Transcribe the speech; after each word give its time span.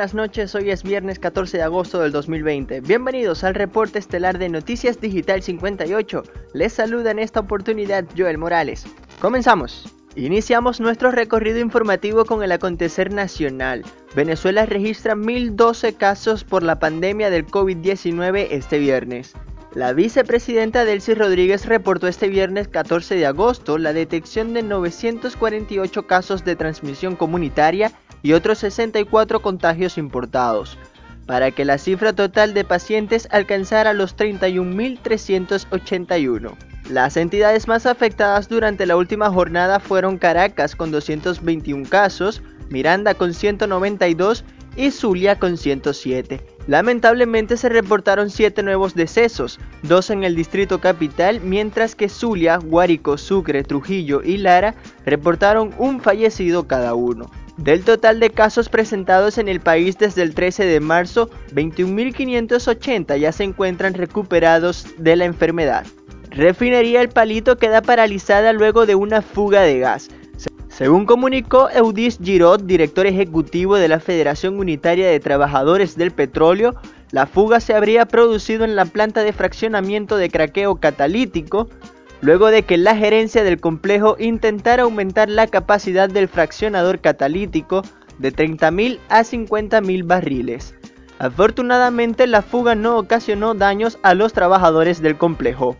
buenas 0.00 0.14
noches, 0.14 0.54
hoy 0.54 0.70
es 0.70 0.82
viernes 0.82 1.18
14 1.18 1.58
de 1.58 1.62
agosto 1.62 2.00
del 2.00 2.10
2020. 2.10 2.80
Bienvenidos 2.80 3.44
al 3.44 3.54
reporte 3.54 3.98
estelar 3.98 4.38
de 4.38 4.48
Noticias 4.48 4.98
Digital 4.98 5.42
58. 5.42 6.22
Les 6.54 6.72
saluda 6.72 7.10
en 7.10 7.18
esta 7.18 7.40
oportunidad 7.40 8.06
Joel 8.16 8.38
Morales. 8.38 8.86
Comenzamos. 9.20 9.94
Iniciamos 10.16 10.80
nuestro 10.80 11.10
recorrido 11.10 11.58
informativo 11.58 12.24
con 12.24 12.42
el 12.42 12.50
acontecer 12.50 13.12
nacional. 13.12 13.84
Venezuela 14.16 14.64
registra 14.64 15.14
1012 15.14 15.92
casos 15.96 16.44
por 16.44 16.62
la 16.62 16.78
pandemia 16.78 17.28
del 17.28 17.44
COVID-19 17.44 18.46
este 18.52 18.78
viernes. 18.78 19.34
La 19.74 19.92
vicepresidenta 19.92 20.86
Delcy 20.86 21.12
Rodríguez 21.12 21.66
reportó 21.66 22.08
este 22.08 22.28
viernes 22.28 22.68
14 22.68 23.16
de 23.16 23.26
agosto 23.26 23.76
la 23.76 23.92
detección 23.92 24.54
de 24.54 24.62
948 24.62 26.06
casos 26.06 26.42
de 26.46 26.56
transmisión 26.56 27.16
comunitaria 27.16 27.92
y 28.22 28.32
otros 28.32 28.58
64 28.58 29.42
contagios 29.42 29.98
importados, 29.98 30.78
para 31.26 31.50
que 31.50 31.64
la 31.64 31.78
cifra 31.78 32.12
total 32.12 32.54
de 32.54 32.62
pacientes 32.64 33.26
alcanzara 33.30 33.92
los 33.92 34.16
31.381. 34.16 36.54
Las 36.90 37.16
entidades 37.16 37.68
más 37.68 37.86
afectadas 37.86 38.48
durante 38.48 38.86
la 38.86 38.96
última 38.96 39.30
jornada 39.30 39.78
fueron 39.78 40.18
Caracas 40.18 40.74
con 40.74 40.90
221 40.90 41.88
casos, 41.88 42.42
Miranda 42.68 43.14
con 43.14 43.32
192 43.32 44.44
y 44.76 44.90
Zulia 44.90 45.38
con 45.38 45.56
107. 45.56 46.40
Lamentablemente 46.66 47.56
se 47.56 47.68
reportaron 47.68 48.30
7 48.30 48.62
nuevos 48.62 48.94
decesos, 48.94 49.58
2 49.82 50.10
en 50.10 50.24
el 50.24 50.36
distrito 50.36 50.80
capital, 50.80 51.40
mientras 51.40 51.94
que 51.94 52.08
Zulia, 52.08 52.58
Guárico, 52.58 53.18
Sucre, 53.18 53.62
Trujillo 53.62 54.22
y 54.22 54.38
Lara 54.38 54.74
reportaron 55.04 55.74
un 55.78 56.00
fallecido 56.00 56.66
cada 56.66 56.94
uno. 56.94 57.30
Del 57.56 57.84
total 57.84 58.20
de 58.20 58.30
casos 58.30 58.68
presentados 58.68 59.38
en 59.38 59.48
el 59.48 59.60
país 59.60 59.98
desde 59.98 60.22
el 60.22 60.34
13 60.34 60.64
de 60.64 60.80
marzo, 60.80 61.30
21.580 61.54 63.18
ya 63.18 63.32
se 63.32 63.44
encuentran 63.44 63.94
recuperados 63.94 64.86
de 64.98 65.16
la 65.16 65.24
enfermedad. 65.24 65.86
Refinería 66.30 67.00
El 67.00 67.08
Palito 67.08 67.58
queda 67.58 67.82
paralizada 67.82 68.52
luego 68.52 68.86
de 68.86 68.94
una 68.94 69.20
fuga 69.20 69.62
de 69.62 69.80
gas. 69.80 70.08
Según 70.68 71.04
comunicó 71.04 71.68
Eudis 71.68 72.18
Girot, 72.22 72.62
director 72.62 73.06
ejecutivo 73.06 73.76
de 73.76 73.88
la 73.88 74.00
Federación 74.00 74.58
Unitaria 74.58 75.08
de 75.08 75.20
Trabajadores 75.20 75.96
del 75.96 76.12
Petróleo, 76.12 76.76
la 77.10 77.26
fuga 77.26 77.60
se 77.60 77.74
habría 77.74 78.06
producido 78.06 78.64
en 78.64 78.76
la 78.76 78.86
planta 78.86 79.22
de 79.22 79.32
fraccionamiento 79.32 80.16
de 80.16 80.30
craqueo 80.30 80.76
catalítico, 80.76 81.68
luego 82.20 82.50
de 82.50 82.62
que 82.62 82.76
la 82.76 82.96
gerencia 82.96 83.44
del 83.44 83.60
complejo 83.60 84.16
intentara 84.18 84.82
aumentar 84.84 85.28
la 85.28 85.46
capacidad 85.46 86.08
del 86.08 86.28
fraccionador 86.28 87.00
catalítico 87.00 87.82
de 88.18 88.32
30.000 88.32 88.98
a 89.08 89.20
50.000 89.20 90.06
barriles. 90.06 90.74
Afortunadamente 91.18 92.26
la 92.26 92.42
fuga 92.42 92.74
no 92.74 92.98
ocasionó 92.98 93.54
daños 93.54 93.98
a 94.02 94.14
los 94.14 94.32
trabajadores 94.32 95.02
del 95.02 95.16
complejo. 95.16 95.76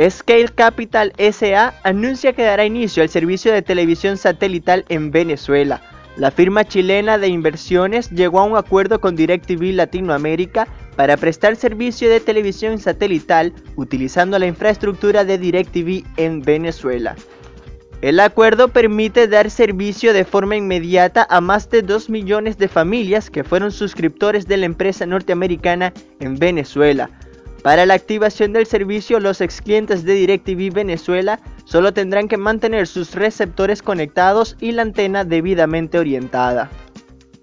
Scale 0.00 0.48
Capital 0.48 1.12
SA 1.18 1.74
anuncia 1.84 2.32
que 2.32 2.42
dará 2.42 2.64
inicio 2.64 3.02
al 3.02 3.08
servicio 3.08 3.52
de 3.52 3.62
televisión 3.62 4.16
satelital 4.16 4.84
en 4.88 5.12
Venezuela. 5.12 5.82
La 6.16 6.30
firma 6.30 6.64
chilena 6.64 7.18
de 7.18 7.26
inversiones 7.26 8.08
llegó 8.10 8.38
a 8.38 8.44
un 8.44 8.56
acuerdo 8.56 9.00
con 9.00 9.16
DirecTV 9.16 9.74
Latinoamérica 9.74 10.68
para 10.94 11.16
prestar 11.16 11.56
servicio 11.56 12.08
de 12.08 12.20
televisión 12.20 12.78
satelital 12.78 13.52
utilizando 13.74 14.38
la 14.38 14.46
infraestructura 14.46 15.24
de 15.24 15.38
DirecTV 15.38 16.04
en 16.16 16.40
Venezuela. 16.42 17.16
El 18.00 18.20
acuerdo 18.20 18.68
permite 18.68 19.26
dar 19.26 19.50
servicio 19.50 20.12
de 20.12 20.24
forma 20.24 20.54
inmediata 20.54 21.26
a 21.28 21.40
más 21.40 21.68
de 21.70 21.82
2 21.82 22.10
millones 22.10 22.58
de 22.58 22.68
familias 22.68 23.28
que 23.28 23.42
fueron 23.42 23.72
suscriptores 23.72 24.46
de 24.46 24.58
la 24.58 24.66
empresa 24.66 25.06
norteamericana 25.06 25.92
en 26.20 26.38
Venezuela. 26.38 27.10
Para 27.64 27.86
la 27.86 27.94
activación 27.94 28.52
del 28.52 28.66
servicio, 28.66 29.20
los 29.20 29.40
ex 29.40 29.62
clientes 29.62 30.04
de 30.04 30.12
DirecTV 30.12 30.70
Venezuela 30.70 31.40
solo 31.64 31.94
tendrán 31.94 32.28
que 32.28 32.36
mantener 32.36 32.86
sus 32.86 33.14
receptores 33.14 33.80
conectados 33.80 34.58
y 34.60 34.72
la 34.72 34.82
antena 34.82 35.24
debidamente 35.24 35.98
orientada. 35.98 36.68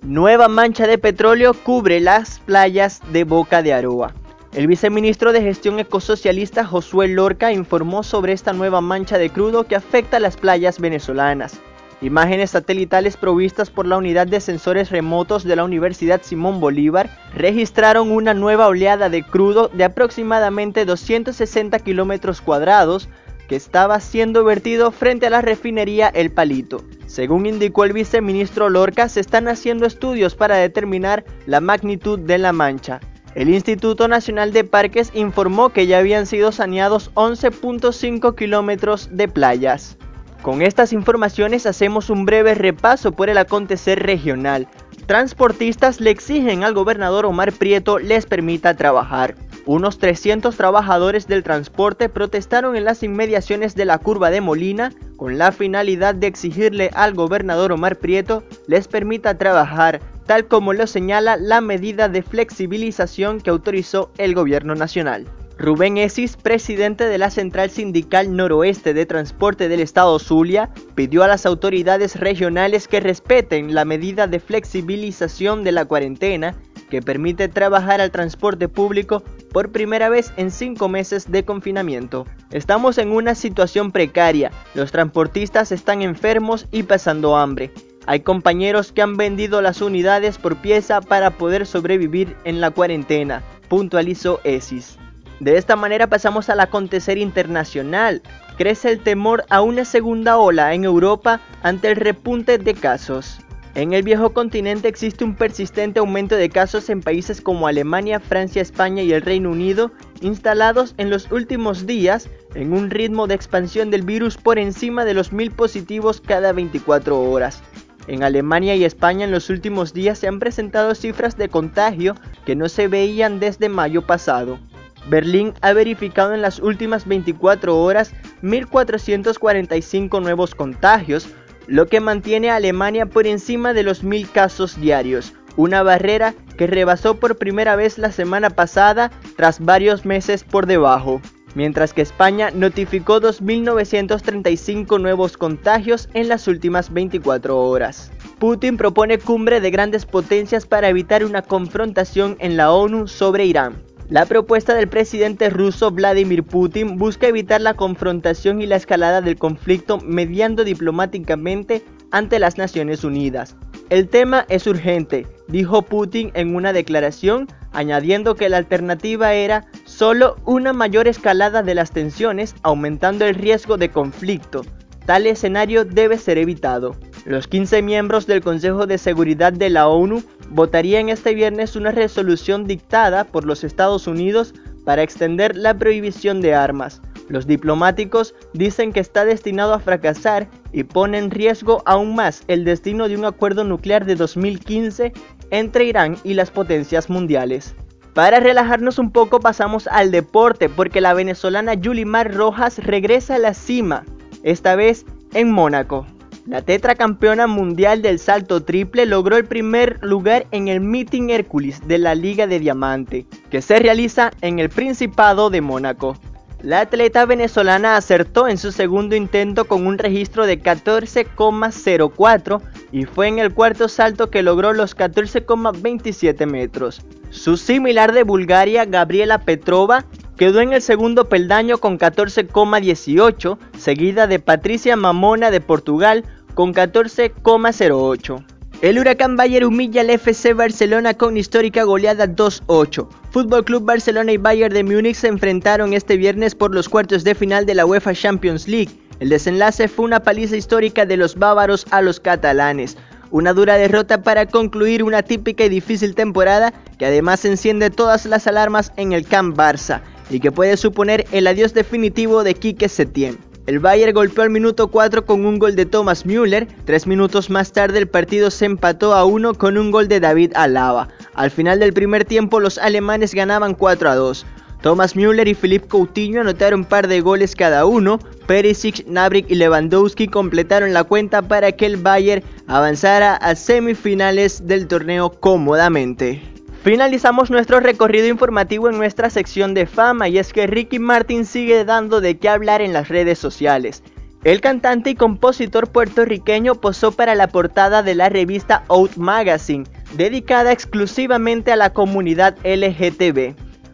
Nueva 0.04 0.48
mancha 0.48 0.86
de 0.86 1.00
petróleo 1.00 1.56
cubre 1.56 2.00
las 2.02 2.38
playas 2.38 3.02
de 3.12 3.24
Boca 3.24 3.64
de 3.64 3.74
Aroa. 3.74 4.14
El 4.54 4.68
viceministro 4.68 5.34
de 5.34 5.42
Gestión 5.42 5.80
Ecosocialista 5.80 6.66
Josué 6.66 7.08
Lorca 7.08 7.52
informó 7.52 8.03
sobre 8.03 8.34
esta 8.34 8.53
nueva 8.53 8.80
mancha 8.80 9.18
de 9.18 9.32
crudo 9.32 9.64
que 9.64 9.76
afecta 9.76 10.18
a 10.18 10.20
las 10.20 10.38
playas 10.38 10.80
venezolanas. 10.80 11.59
Imágenes 12.02 12.50
satelitales 12.50 13.16
provistas 13.16 13.70
por 13.70 13.86
la 13.86 13.98
unidad 13.98 14.26
de 14.26 14.42
sensores 14.42 14.90
remotos 14.90 15.44
de 15.44 15.56
la 15.56 15.64
Universidad 15.64 16.24
Simón 16.24 16.60
Bolívar 16.60 17.12
registraron 17.36 18.10
una 18.12 18.34
nueva 18.34 18.68
oleada 18.68 19.08
de 19.08 19.22
crudo 19.22 19.70
de 19.72 19.84
aproximadamente 19.84 20.86
260 20.86 21.78
kilómetros 21.78 22.42
cuadrados 22.42 23.08
que 23.48 23.56
estaba 23.56 24.00
siendo 24.00 24.44
vertido 24.44 24.92
frente 24.92 25.28
a 25.28 25.30
la 25.30 25.42
refinería 25.42 26.08
El 26.08 26.32
Palito. 26.32 26.84
Según 27.06 27.46
indicó 27.46 27.84
el 27.84 27.94
viceministro 27.94 28.70
Lorca, 28.70 29.08
se 29.08 29.20
están 29.20 29.48
haciendo 29.48 29.86
estudios 29.86 30.34
para 30.34 30.56
determinar 30.56 31.24
la 31.46 31.62
magnitud 31.62 32.18
de 32.18 32.40
la 32.40 32.52
mancha. 32.52 33.00
El 33.36 33.50
Instituto 33.50 34.08
Nacional 34.08 34.54
de 34.54 34.64
Parques 34.64 35.12
informó 35.14 35.70
que 35.70 35.86
ya 35.86 36.00
habían 36.00 36.26
sido 36.26 36.52
saneados 36.52 37.14
11.5 37.14 38.34
kilómetros 38.36 39.10
de 39.12 39.28
playas. 39.28 39.98
Con 40.41 40.63
estas 40.63 40.91
informaciones 40.91 41.68
hacemos 41.68 42.09
un 42.09 42.25
breve 42.25 42.56
repaso 42.56 43.12
por 43.12 43.29
el 43.29 43.38
acontecer 43.38 44.02
regional. 44.02 44.68
Transportistas 45.06 46.02
le 46.02 46.09
exigen 46.09 46.63
al 46.63 46.74
gobernador 46.74 47.28
Omar 47.28 47.52
Prieto 47.52 48.00
les 48.00 48.25
permita 48.25 48.75
trabajar. 48.75 49.35
Unos 49.68 50.00
300 50.00 50.57
trabajadores 50.57 51.28
del 51.28 51.44
transporte 51.44 52.09
protestaron 52.09 52.75
en 52.75 52.85
las 52.85 53.03
inmediaciones 53.03 53.75
de 53.75 53.85
la 53.85 54.00
curva 54.00 54.31
de 54.31 54.41
Molina 54.41 54.91
con 55.16 55.38
la 55.38 55.52
finalidad 55.52 56.16
de 56.16 56.25
exigirle 56.25 56.90
al 56.96 57.13
gobernador 57.13 57.72
Omar 57.72 57.97
Prieto 57.97 58.44
les 58.66 58.88
permita 58.88 59.38
trabajar, 59.38 60.02
tal 60.25 60.47
como 60.47 60.73
lo 60.73 60.88
señala 60.88 61.38
la 61.38 61.62
medida 61.62 62.09
de 62.09 62.23
flexibilización 62.23 63.41
que 63.41 63.52
autorizó 63.52 64.09
el 64.18 64.34
gobierno 64.34 64.73
nacional. 64.73 65.28
Rubén 65.62 66.00
Esis, 66.00 66.38
presidente 66.38 67.06
de 67.06 67.20
la 67.20 67.30
Central 67.30 67.70
Sindical 67.70 68.36
Noroeste 68.36 68.96
de 68.96 69.06
Transporte 69.06 69.70
del 69.70 69.80
Estado 69.80 70.18
Zulia, 70.18 70.72
pidió 70.96 71.22
a 71.22 71.28
las 71.28 71.46
autoridades 71.46 72.20
regionales 72.20 72.88
que 72.88 73.00
respeten 73.00 73.76
la 73.76 73.86
medida 73.86 74.26
de 74.26 74.40
flexibilización 74.40 75.64
de 75.64 75.72
la 75.72 75.86
cuarentena 75.86 76.56
que 76.90 77.04
permite 77.04 77.48
trabajar 77.48 78.02
al 78.02 78.10
transporte 78.10 78.70
público 78.70 79.22
por 79.52 79.72
primera 79.72 80.10
vez 80.10 80.34
en 80.36 80.50
cinco 80.50 80.90
meses 80.90 81.32
de 81.32 81.46
confinamiento. 81.46 82.26
Estamos 82.50 82.98
en 82.98 83.12
una 83.12 83.36
situación 83.36 83.92
precaria, 83.92 84.52
los 84.74 84.92
transportistas 84.92 85.72
están 85.72 86.02
enfermos 86.02 86.66
y 86.72 86.84
pasando 86.84 87.38
hambre. 87.38 87.72
Hay 88.08 88.22
compañeros 88.22 88.92
que 88.92 89.04
han 89.04 89.16
vendido 89.16 89.62
las 89.62 89.84
unidades 89.84 90.40
por 90.40 90.56
pieza 90.56 91.02
para 91.02 91.38
poder 91.38 91.68
sobrevivir 91.68 92.36
en 92.46 92.62
la 92.62 92.72
cuarentena, 92.72 93.44
puntualizó 93.70 94.40
Esis. 94.44 94.98
De 95.41 95.57
esta 95.57 95.75
manera 95.75 96.06
pasamos 96.06 96.52
al 96.52 96.59
acontecer 96.59 97.18
internacional. 97.18 98.22
Crece 98.59 98.91
el 98.91 99.00
temor 99.00 99.44
a 99.50 99.62
una 99.63 99.85
segunda 99.85 100.38
ola 100.38 100.75
en 100.75 100.84
Europa 100.84 101.41
ante 101.63 101.88
el 101.88 101.96
repunte 101.96 102.59
de 102.59 102.75
casos. 102.75 103.40
En 103.74 103.94
el 103.94 104.03
viejo 104.03 104.34
continente 104.34 104.88
existe 104.88 105.24
un 105.24 105.35
persistente 105.35 106.00
aumento 106.00 106.35
de 106.35 106.50
casos 106.50 106.91
en 106.91 107.02
países 107.02 107.41
como 107.41 107.66
Alemania, 107.66 108.19
Francia, 108.19 108.62
España 108.62 109.02
y 109.02 109.13
el 109.13 109.24
Reino 109.24 109.50
Unido, 109.50 109.91
instalados 110.22 110.93
en 110.99 111.09
los 111.09 111.32
últimos 111.32 111.87
días 111.87 112.29
en 112.53 112.72
un 112.72 112.91
ritmo 112.91 113.26
de 113.26 113.34
expansión 113.34 113.90
del 113.90 114.03
virus 114.03 114.37
por 114.37 114.59
encima 114.59 115.05
de 115.05 115.16
los 115.16 115.34
mil 115.34 115.49
positivos 115.49 116.22
cada 116.22 116.53
24 116.53 117.20
horas. 117.20 117.64
En 118.05 118.22
Alemania 118.22 118.76
y 118.76 118.84
España 118.84 119.26
en 119.26 119.32
los 119.32 119.49
últimos 119.49 119.91
días 119.91 120.20
se 120.20 120.28
han 120.28 120.37
presentado 120.37 120.94
cifras 120.94 121.35
de 121.35 121.49
contagio 121.49 122.14
que 122.46 122.55
no 122.55 122.70
se 122.70 122.87
veían 122.87 123.40
desde 123.40 123.70
mayo 123.70 124.05
pasado. 124.05 124.59
Berlín 125.08 125.53
ha 125.62 125.74
verificado 125.74 126.34
en 126.34 126.42
las 126.42 126.59
últimas 126.59 127.08
24 127.08 127.78
horas 127.78 128.14
1.445 128.44 130.22
nuevos 130.22 130.56
contagios, 130.56 131.28
lo 131.68 131.88
que 131.88 132.00
mantiene 132.00 132.50
a 132.50 132.58
Alemania 132.58 133.06
por 133.06 133.28
encima 133.28 133.74
de 133.74 133.84
los 133.84 134.03
1.000 134.03 134.32
casos 134.32 134.80
diarios, 134.80 135.34
una 135.56 135.84
barrera 135.84 136.34
que 136.58 136.68
rebasó 136.68 137.16
por 137.16 137.38
primera 137.38 137.76
vez 137.76 137.98
la 137.98 138.12
semana 138.12 138.50
pasada 138.50 139.12
tras 139.36 139.59
varios 139.59 140.06
meses 140.06 140.44
por 140.44 140.66
debajo, 140.66 141.22
mientras 141.56 141.94
que 141.94 142.02
España 142.02 142.52
notificó 142.52 143.20
2.935 143.20 145.00
nuevos 145.02 145.38
contagios 145.38 146.09
en 146.14 146.30
las 146.30 146.47
últimas 146.47 146.94
24 146.94 147.58
horas. 147.58 148.12
Putin 148.40 148.78
propone 148.78 149.20
cumbre 149.20 149.62
de 149.62 149.72
grandes 149.72 150.06
potencias 150.06 150.66
para 150.66 150.90
evitar 150.90 151.24
una 151.24 151.42
confrontación 151.42 152.38
en 152.40 152.58
la 152.58 152.72
ONU 152.72 153.08
sobre 153.08 153.46
Irán. 153.46 153.91
La 154.11 154.25
propuesta 154.25 154.75
del 154.75 154.90
presidente 154.90 155.49
ruso 155.49 155.90
Vladimir 155.90 156.43
Putin 156.43 156.97
busca 156.97 157.28
evitar 157.28 157.61
la 157.61 157.75
confrontación 157.75 158.61
y 158.61 158.66
la 158.66 158.75
escalada 158.75 159.22
del 159.22 159.37
conflicto 159.37 159.99
mediando 159.99 160.66
diplomáticamente 160.66 161.81
ante 162.11 162.37
las 162.37 162.58
Naciones 162.58 163.05
Unidas. 163.05 163.55
El 163.90 164.09
tema 164.09 164.46
es 164.49 164.67
urgente, 164.67 165.28
dijo 165.47 165.84
Putin 165.84 166.29
en 166.34 166.55
una 166.55 166.73
declaración, 166.73 167.47
añadiendo 167.72 168.35
que 168.35 168.49
la 168.49 168.58
alternativa 168.58 169.34
era 169.34 169.67
solo 169.85 170.35
una 170.43 170.73
mayor 170.73 171.08
escalada 171.08 171.63
de 171.63 171.73
las 171.73 171.91
tensiones, 171.91 172.53
aumentando 172.63 173.25
el 173.25 173.35
riesgo 173.35 173.78
de 173.78 173.91
conflicto. 173.91 174.66
Tal 175.05 175.25
escenario 175.25 175.85
debe 175.85 176.17
ser 176.17 176.37
evitado. 176.37 176.97
Los 177.23 177.47
15 177.47 177.81
miembros 177.81 178.28
del 178.28 178.41
Consejo 178.41 178.87
de 178.87 178.97
Seguridad 178.97 179.53
de 179.53 179.69
la 179.69 179.87
ONU 179.87 180.22
votarían 180.52 181.09
este 181.09 181.34
viernes 181.34 181.76
una 181.76 181.92
resolución 181.92 182.66
dictada 182.66 183.24
por 183.24 183.46
los 183.46 183.64
Estados 183.64 184.08
Unidos 184.08 184.53
para 184.86 185.03
extender 185.03 185.56
la 185.56 185.74
prohibición 185.74 186.42
de 186.42 186.53
armas. 186.53 187.02
Los 187.30 187.48
diplomáticos 187.48 188.36
dicen 188.53 188.92
que 188.92 189.00
está 189.00 189.24
destinado 189.24 189.74
a 189.74 189.80
fracasar 189.80 190.50
y 190.74 190.84
pone 190.84 191.18
en 191.18 191.32
riesgo 191.32 191.82
aún 191.86 192.16
más 192.16 192.44
el 192.48 192.66
destino 192.66 193.08
de 193.08 193.16
un 193.16 193.26
acuerdo 193.26 193.64
nuclear 193.64 194.06
de 194.06 194.16
2015 194.16 195.14
entre 195.50 195.86
Irán 195.86 196.18
y 196.24 196.34
las 196.34 196.52
potencias 196.52 197.09
mundiales. 197.09 197.74
Para 198.14 198.42
relajarnos 198.42 199.00
un 199.00 199.12
poco 199.12 199.40
pasamos 199.40 199.88
al 199.88 200.12
deporte 200.12 200.68
porque 200.68 201.00
la 201.00 201.14
venezolana 201.14 201.76
Yulimar 201.76 202.34
Rojas 202.34 202.78
regresa 202.80 203.36
a 203.36 203.40
la 203.40 203.54
cima, 203.54 204.04
esta 204.44 204.76
vez 204.76 205.06
en 205.34 205.52
Mónaco. 205.52 206.06
La 206.47 206.64
tetracampeona 206.64 207.46
mundial 207.46 208.02
del 208.02 208.17
salto 208.17 208.64
triple 208.64 209.05
logró 209.05 209.38
el 209.38 209.46
primer 209.46 209.99
lugar 210.02 210.47
en 210.52 210.70
el 210.70 210.82
Meeting 210.82 211.29
Hércules 211.29 211.88
de 211.88 211.99
la 211.99 212.16
Liga 212.16 212.47
de 212.47 212.59
Diamante, 212.59 213.28
que 213.52 213.61
se 213.61 213.78
realiza 213.78 214.32
en 214.41 214.58
el 214.58 214.70
Principado 214.70 215.52
de 215.52 215.61
Mónaco. 215.61 216.17
La 216.64 216.82
atleta 216.82 217.26
venezolana 217.26 217.96
acertó 217.96 218.47
en 218.47 218.58
su 218.58 218.72
segundo 218.72 219.16
intento 219.16 219.66
con 219.66 219.85
un 219.85 219.99
registro 219.99 220.47
de 220.47 220.61
14,04 220.61 222.61
y 222.91 223.05
fue 223.05 223.28
en 223.28 223.40
el 223.40 223.53
cuarto 223.53 223.87
salto 223.87 224.32
que 224.32 224.41
logró 224.41 224.73
los 224.73 224.97
14,27 224.97 226.47
metros. 226.47 227.02
Su 227.29 227.55
similar 227.55 228.14
de 228.14 228.23
Bulgaria, 228.23 228.85
Gabriela 228.85 229.40
Petrova, 229.40 230.05
quedó 230.41 230.59
en 230.59 230.73
el 230.73 230.82
segundo 230.82 231.29
peldaño 231.29 231.78
con 231.78 231.99
14,18, 231.99 233.59
seguida 233.78 234.26
de 234.26 234.40
Patricia 234.40 234.96
Mamona 234.96 235.52
de 235.52 235.61
Portugal 235.61 236.26
con 236.55 236.73
14,08. 236.73 238.43
El 238.82 238.97
Huracán 238.97 239.35
Bayern 239.35 239.67
humilla 239.67 240.02
al 240.02 240.09
FC 240.09 240.55
Barcelona 240.55 241.14
con 241.14 241.38
histórica 241.38 241.84
goleada 241.84 242.26
2-8. 242.26 243.08
Fútbol 243.29 243.66
Club 243.66 243.85
Barcelona 243.85 244.32
y 244.32 244.38
Bayern 244.38 244.73
de 244.73 244.84
Múnich 244.84 245.17
se 245.17 245.28
enfrentaron 245.28 245.93
este 245.93 246.17
viernes 246.17 246.55
por 246.55 246.73
los 246.73 246.90
cuartos 246.90 247.23
de 247.23 247.35
final 247.35 247.67
de 247.67 247.76
la 247.76 247.85
UEFA 247.85 248.16
Champions 248.16 248.67
League. 248.67 248.99
El 249.20 249.29
desenlace 249.29 249.87
fue 249.87 250.05
una 250.05 250.22
paliza 250.22 250.55
histórica 250.55 251.05
de 251.05 251.17
los 251.17 251.35
bávaros 251.35 251.85
a 251.91 252.02
los 252.02 252.20
catalanes. 252.20 252.97
Una 253.29 253.53
dura 253.53 253.76
derrota 253.76 254.23
para 254.23 254.47
concluir 254.47 255.03
una 255.03 255.22
típica 255.22 255.66
y 255.66 255.70
difícil 255.70 256.15
temporada 256.15 256.74
que 256.98 257.05
además 257.05 257.46
enciende 257.46 257.91
todas 257.91 258.25
las 258.25 258.48
alarmas 258.48 258.91
en 258.98 259.13
el 259.13 259.27
Camp 259.27 259.55
Barça 259.55 260.01
y 260.34 260.39
que 260.39 260.51
puede 260.51 260.78
suponer 260.78 261.25
el 261.32 261.48
adiós 261.48 261.74
definitivo 261.74 262.44
de 262.44 262.54
Quique 262.54 262.89
Setién. 262.89 263.38
El 263.68 263.80
Bayern 263.80 264.13
golpeó 264.13 264.44
al 264.44 264.50
minuto 264.50 264.88
4 264.88 265.25
con 265.25 265.46
un 265.46 265.60
gol 265.60 265.75
de 265.75 265.86
Thomas 265.86 266.25
Müller. 266.25 266.68
Tres 266.86 267.06
minutos 267.06 267.50
más 267.50 267.72
tarde 267.72 268.00
el 268.00 268.08
partido 268.08 268.50
se 268.50 268.66
empató 268.66 269.13
a 269.13 269.24
1 269.24 269.54
con 269.54 269.78
un 269.78 269.92
gol 269.92 270.08
de 270.08 270.20
David 270.20 270.54
Alaba. 270.56 271.10
Al 271.36 271.51
final 271.51 271.80
del 271.80 271.94
primer 271.94 272.25
tiempo 272.25 272.60
los 272.60 272.80
alemanes 272.80 273.36
ganaban 273.36 273.75
4 273.75 274.10
a 274.10 274.16
2. 274.16 274.46
Thomas 274.82 275.16
Müller 275.16 275.48
y 275.48 275.54
Philippe 275.54 275.88
Coutinho 275.88 276.42
anotaron 276.42 276.82
un 276.82 276.86
par 276.86 277.08
de 277.08 277.22
goles 277.22 277.56
cada 277.56 277.86
uno. 277.86 278.18
Perisic, 278.48 279.06
Nabrik 279.06 279.50
y 279.50 279.56
Lewandowski 279.56 280.28
completaron 280.28 280.92
la 280.92 281.04
cuenta 281.04 281.44
para 281.44 281.72
que 281.72 281.86
el 281.86 281.98
Bayern 281.98 282.44
avanzara 282.66 283.36
a 283.36 283.54
semifinales 283.54 284.66
del 284.66 284.88
torneo 284.88 285.30
cómodamente. 285.30 286.42
Finalizamos 286.84 287.51
nuestro 287.51 287.80
recorrido 287.80 288.25
informativo 288.25 288.89
en 288.89 288.98
nuestra 288.98 289.30
sección 289.30 289.75
de 289.75 289.86
fama 289.86 290.30
y 290.30 290.39
es 290.39 290.51
que 290.51 290.66
Ricky 290.66 290.98
Martin 290.98 291.46
sigue 291.46 291.86
dando 291.86 292.22
de 292.22 292.39
qué 292.39 292.50
hablar 292.50 292.82
en 292.82 292.92
las 292.92 293.08
redes 293.08 293.38
sociales. 293.38 294.01
El 294.44 294.62
cantante 294.62 295.12
y 295.12 295.16
compositor 295.16 295.92
puertorriqueño 295.92 296.74
posó 296.74 297.12
para 297.12 297.36
la 297.36 297.50
portada 297.50 298.01
de 298.01 298.16
la 298.16 298.30
revista 298.30 298.84
Out 298.88 299.18
Magazine, 299.18 299.86
dedicada 300.16 300.72
exclusivamente 300.72 301.72
a 301.72 301.75
la 301.75 301.94
comunidad 301.94 302.58
LGTB, 302.63 303.54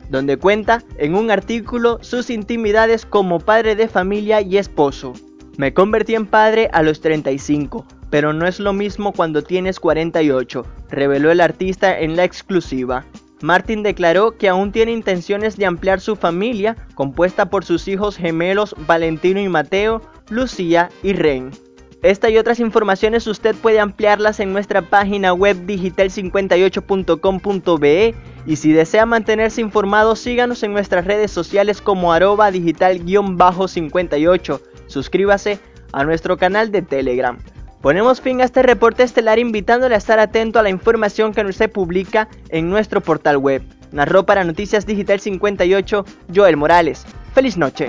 donde 0.09 0.37
cuenta 0.37 0.81
en 0.97 1.15
un 1.15 1.29
artículo 1.29 1.99
sus 2.01 2.29
intimidades 2.29 3.05
como 3.05 3.41
padre 3.41 3.75
de 3.75 3.89
familia 3.89 4.39
y 4.39 4.57
esposo. 4.57 5.11
Me 5.57 5.73
convertí 5.73 6.15
en 6.15 6.25
padre 6.25 6.69
a 6.71 6.83
los 6.83 7.01
35, 7.01 7.85
pero 8.09 8.33
no 8.33 8.47
es 8.47 8.59
lo 8.59 8.73
mismo 8.73 9.13
cuando 9.13 9.41
tienes 9.41 9.79
48, 9.79 10.65
reveló 10.89 11.31
el 11.31 11.41
artista 11.41 11.99
en 11.99 12.15
la 12.15 12.23
exclusiva. 12.23 13.05
Martin 13.41 13.83
declaró 13.83 14.37
que 14.37 14.49
aún 14.49 14.71
tiene 14.71 14.91
intenciones 14.91 15.57
de 15.57 15.67
ampliar 15.67 15.99
su 15.99 16.15
familia, 16.15 16.75
compuesta 16.95 17.49
por 17.49 17.63
sus 17.63 17.87
hijos 17.87 18.17
gemelos 18.17 18.75
Valentino 18.87 19.39
y 19.39 19.47
Mateo, 19.47 20.01
Lucía 20.29 20.89
y 21.03 21.13
Ren. 21.13 21.51
Esta 22.03 22.29
y 22.29 22.37
otras 22.37 22.59
informaciones 22.59 23.25
usted 23.25 23.55
puede 23.55 23.79
ampliarlas 23.79 24.39
en 24.39 24.53
nuestra 24.53 24.83
página 24.83 25.33
web 25.33 25.65
digital58.com.be 25.65 28.13
y 28.45 28.55
si 28.55 28.71
desea 28.71 29.07
mantenerse 29.07 29.61
informado 29.61 30.15
síganos 30.15 30.61
en 30.61 30.73
nuestras 30.73 31.05
redes 31.05 31.31
sociales 31.31 31.81
como 31.81 32.13
arroba 32.13 32.51
digital-58. 32.51 34.61
Suscríbase 34.85 35.57
a 35.91 36.03
nuestro 36.03 36.37
canal 36.37 36.71
de 36.71 36.83
Telegram. 36.83 37.39
Ponemos 37.87 38.19
fin 38.19 38.41
a 38.41 38.43
este 38.43 38.63
reporte 38.63 39.03
estelar 39.03 39.39
invitándole 39.39 39.95
a 39.95 39.97
estar 39.97 40.19
atento 40.19 40.59
a 40.59 40.61
la 40.61 40.69
información 40.69 41.33
que 41.33 41.53
se 41.53 41.69
publica 41.69 42.27
en 42.49 42.69
nuestro 42.69 42.99
portal 42.99 43.37
web. 43.37 43.63
Narró 43.93 44.25
para 44.25 44.43
Noticias 44.43 44.85
Digital 44.85 45.21
58 45.21 46.03
Joel 46.35 46.57
Morales. 46.57 47.05
Feliz 47.33 47.55
noche. 47.55 47.87